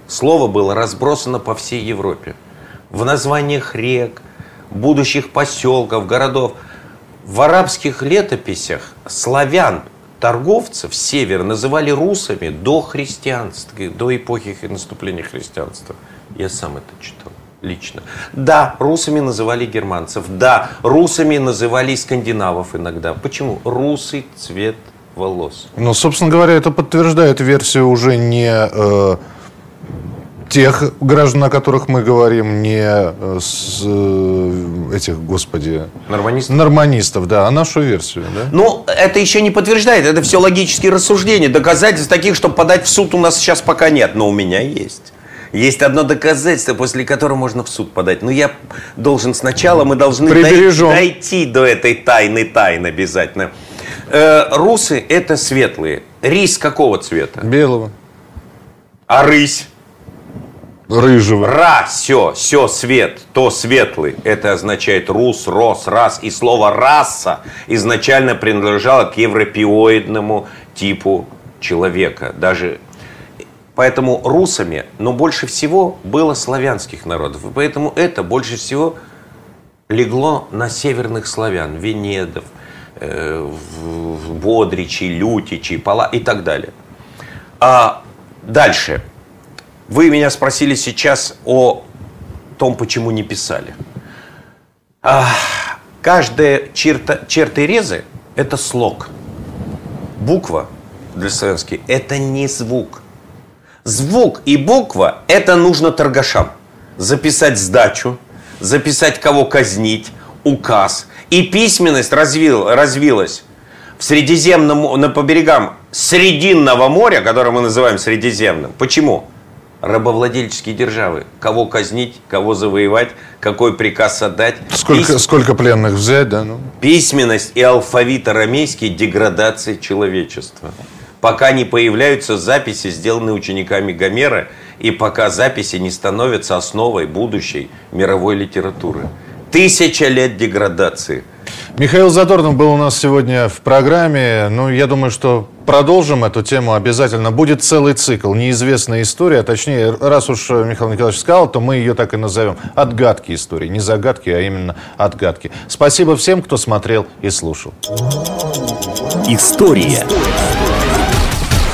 слово 0.09 0.47
было 0.47 0.75
разбросано 0.75 1.39
по 1.39 1.55
всей 1.55 1.83
Европе. 1.83 2.37
В 2.91 3.07
названиях 3.07 3.75
рек, 3.75 4.21
будущих 4.71 5.31
поселков, 5.31 6.07
городов. 6.07 6.53
В 7.25 7.41
арабских 7.41 8.03
летописях 8.03 8.93
славян, 9.07 9.85
торговцев 10.21 10.95
север 10.95 11.43
называли 11.43 11.89
русами 11.89 12.51
до 12.51 12.83
христианства, 12.83 13.89
до 13.89 14.15
эпохи 14.15 14.55
наступления 14.69 15.25
христианства. 15.25 15.97
Я 16.37 16.51
сам 16.51 16.77
это 16.77 16.93
читал 17.01 17.24
лично. 17.65 18.03
Да, 18.33 18.77
русами 18.79 19.21
называли 19.21 19.67
германцев. 19.67 20.25
Да, 20.29 20.71
русами 20.83 21.39
называли 21.39 21.97
скандинавов 21.97 22.75
иногда. 22.75 23.15
Почему? 23.15 23.61
Русый 23.65 24.27
цвет 24.37 24.77
волос. 25.17 25.69
Ну, 25.77 25.95
собственно 25.95 26.31
говоря, 26.31 26.55
это 26.55 26.71
подтверждает 26.71 27.41
версию 27.41 27.89
уже 27.89 28.17
не 28.17 28.51
э, 28.51 29.17
тех 30.49 30.93
граждан, 31.01 31.45
о 31.45 31.51
которых 31.51 31.89
мы 31.89 32.03
говорим, 32.03 32.63
не 32.63 32.81
э, 32.81 33.39
с 33.41 33.83
э, 33.85 34.91
этих, 34.95 35.21
господи... 35.21 35.83
Норманистов? 36.09 36.57
Норманистов, 36.57 37.27
да, 37.27 37.47
а 37.47 37.51
нашу 37.51 37.81
версию, 37.81 38.25
да? 38.35 38.49
Ну, 38.53 38.85
это 38.87 39.19
еще 39.19 39.41
не 39.41 39.51
подтверждает, 39.51 40.07
это 40.07 40.23
все 40.23 40.39
логические 40.39 40.93
рассуждения. 40.93 41.49
Доказательств 41.49 42.09
таких, 42.09 42.35
чтобы 42.35 42.55
подать 42.55 42.85
в 42.85 42.89
суд, 42.89 43.15
у 43.15 43.19
нас 43.19 43.37
сейчас 43.37 43.63
пока 43.63 43.91
нет, 43.91 44.15
но 44.15 44.29
у 44.29 44.33
меня 44.33 44.61
есть. 44.61 45.13
Есть 45.55 45.83
одно 45.83 46.03
доказательство, 46.03 46.75
после 46.75 47.05
которого 47.05 47.37
можно 47.37 47.63
в 47.63 47.69
суд 47.69 47.93
подать. 47.93 48.23
Но 48.23 48.31
я 48.31 48.51
должен 48.97 49.35
сначала, 49.35 49.85
мы 49.85 49.95
должны 49.95 50.29
Прибережем. 50.29 50.89
дойти 50.89 51.47
до 51.47 51.65
этой 51.65 51.95
тайны 51.95 52.45
тайны 52.45 52.89
обязательно. 52.89 53.53
Э, 54.11 54.49
русы– 54.51 55.05
это 55.09 55.37
светлые. 55.37 56.03
Рис 56.23 56.59
какого 56.59 56.99
цвета? 56.99 57.41
Белого, 57.43 57.93
А 59.07 59.23
рысь? 59.23 59.69
рыжего. 60.89 61.47
Ра, 61.47 61.87
все, 61.89 62.33
все, 62.33 62.67
свет, 62.67 63.21
то 63.33 63.51
светлый. 63.51 64.17
Это 64.25 64.53
означает 64.53 65.09
рус, 65.09 65.47
рос, 65.47 65.87
рас. 65.87 66.19
И 66.21 66.31
слово 66.31 66.73
раса 66.75 67.41
изначально 67.69 68.35
принадлежало 68.35 69.05
к 69.05 69.17
европеоидному 69.17 70.49
типу 70.75 71.29
человека. 71.61 72.35
Даже 72.37 72.79
Поэтому 73.75 74.21
русами, 74.25 74.85
но 74.99 75.13
больше 75.13 75.47
всего 75.47 75.99
было 76.05 76.35
славянских 76.35 77.07
народов. 77.07 77.45
И 77.45 77.51
поэтому 77.53 77.93
это 77.97 78.23
больше 78.23 78.57
всего 78.57 78.97
легло 79.89 80.49
на 80.53 80.69
северных 80.69 81.27
славян, 81.27 81.77
венедов, 81.77 82.45
э, 82.97 83.53
бодричей, 84.29 85.19
лютичей, 85.19 85.79
пала 85.79 86.07
и 86.07 86.21
так 86.21 86.45
далее. 86.45 86.73
А 87.59 88.03
дальше. 88.43 89.03
Вы 89.89 90.09
меня 90.09 90.31
спросили 90.31 90.75
сейчас 90.75 91.37
о 91.45 91.85
том, 92.59 92.77
почему 92.77 93.11
не 93.11 93.23
писали. 93.23 93.75
А, 95.03 95.29
каждая 96.01 96.69
черта, 96.73 97.21
черты 97.27 97.67
резы– 97.67 98.05
это 98.37 98.57
слог. 98.57 99.09
Буква 100.21 100.69
для 101.15 101.29
славянски– 101.29 101.81
это 101.87 102.19
не 102.19 102.47
звук. 102.47 103.03
Звук 103.85 104.41
и 104.47 104.57
буква– 104.57 105.19
это 105.29 105.57
нужно 105.57 105.91
торгашам. 105.91 106.51
Записать 106.97 107.59
сдачу, 107.59 108.17
записать 108.61 109.21
кого 109.21 109.45
казнить, 109.45 110.11
указ. 110.43 111.07
И 111.29 111.43
письменность 111.43 112.11
развил, 112.15 112.67
развилась 112.67 113.45
в 113.99 114.05
Средиземном, 114.05 114.99
на, 114.99 115.11
по 115.11 115.21
берегам 115.23 115.77
Срединного 115.91 116.89
моря, 116.89 117.21
которое 117.21 117.51
мы 117.51 117.61
называем 117.61 117.99
Средиземным. 117.99 118.73
Почему? 118.79 119.27
Рабовладельческие 119.83 120.75
державы. 120.75 121.27
Кого 121.39 121.67
казнить, 121.67 122.19
кого 122.31 122.55
завоевать, 122.55 123.11
какой 123.39 123.77
приказ 123.77 124.23
отдать. 124.23 124.57
Сколько, 124.71 125.13
Пись- 125.13 125.19
сколько 125.19 125.55
пленных 125.55 125.93
взять, 125.93 126.31
да? 126.31 126.43
Ну. 126.43 126.59
Письменность 126.81 127.53
и 127.55 127.61
алфавит 127.61 128.29
арамейский– 128.29 128.89
деградация 128.91 129.77
человечества. 129.77 130.71
Пока 131.25 131.53
не 131.53 131.65
появляются 131.65 132.37
записи, 132.37 132.91
сделанные 132.91 133.33
учениками 133.33 133.95
Гомера, 133.95 134.49
и 134.79 134.91
пока 134.91 135.31
записи 135.31 135.77
не 135.77 135.91
становятся 135.91 136.59
основой 136.59 137.07
будущей 137.07 137.71
мировой 137.93 138.35
литературы. 138.35 139.09
Тысяча 139.51 140.09
лет 140.09 140.37
деградации. 140.37 141.25
Михаил 141.79 142.11
Задорнов 142.11 142.57
был 142.57 142.71
у 142.73 142.77
нас 142.77 142.99
сегодня 142.99 143.49
в 143.49 143.63
программе. 143.63 144.49
Ну, 144.51 144.69
я 144.69 144.87
думаю, 144.87 145.11
что 145.11 145.49
продолжим 145.65 146.25
эту 146.25 146.43
тему 146.43 146.75
обязательно. 146.75 147.31
Будет 147.31 147.63
целый 147.63 147.95
цикл 147.95 148.35
«Неизвестная 148.35 149.01
история». 149.01 149.43
Точнее, 149.43 149.97
раз 149.99 150.29
уж 150.29 150.51
Михаил 150.51 150.93
Николаевич 150.93 151.21
сказал, 151.21 151.51
то 151.51 151.59
мы 151.59 151.77
ее 151.77 151.95
так 151.95 152.13
и 152.13 152.19
назовем. 152.19 152.59
«Отгадки 152.75 153.33
истории». 153.33 153.69
Не 153.69 153.81
загадки, 153.81 154.29
а 154.29 154.41
именно 154.41 154.77
отгадки. 154.99 155.51
Спасибо 155.69 156.19
всем, 156.19 156.43
кто 156.43 156.59
смотрел 156.59 157.07
и 157.23 157.31
слушал. 157.31 157.73
История. 159.27 160.05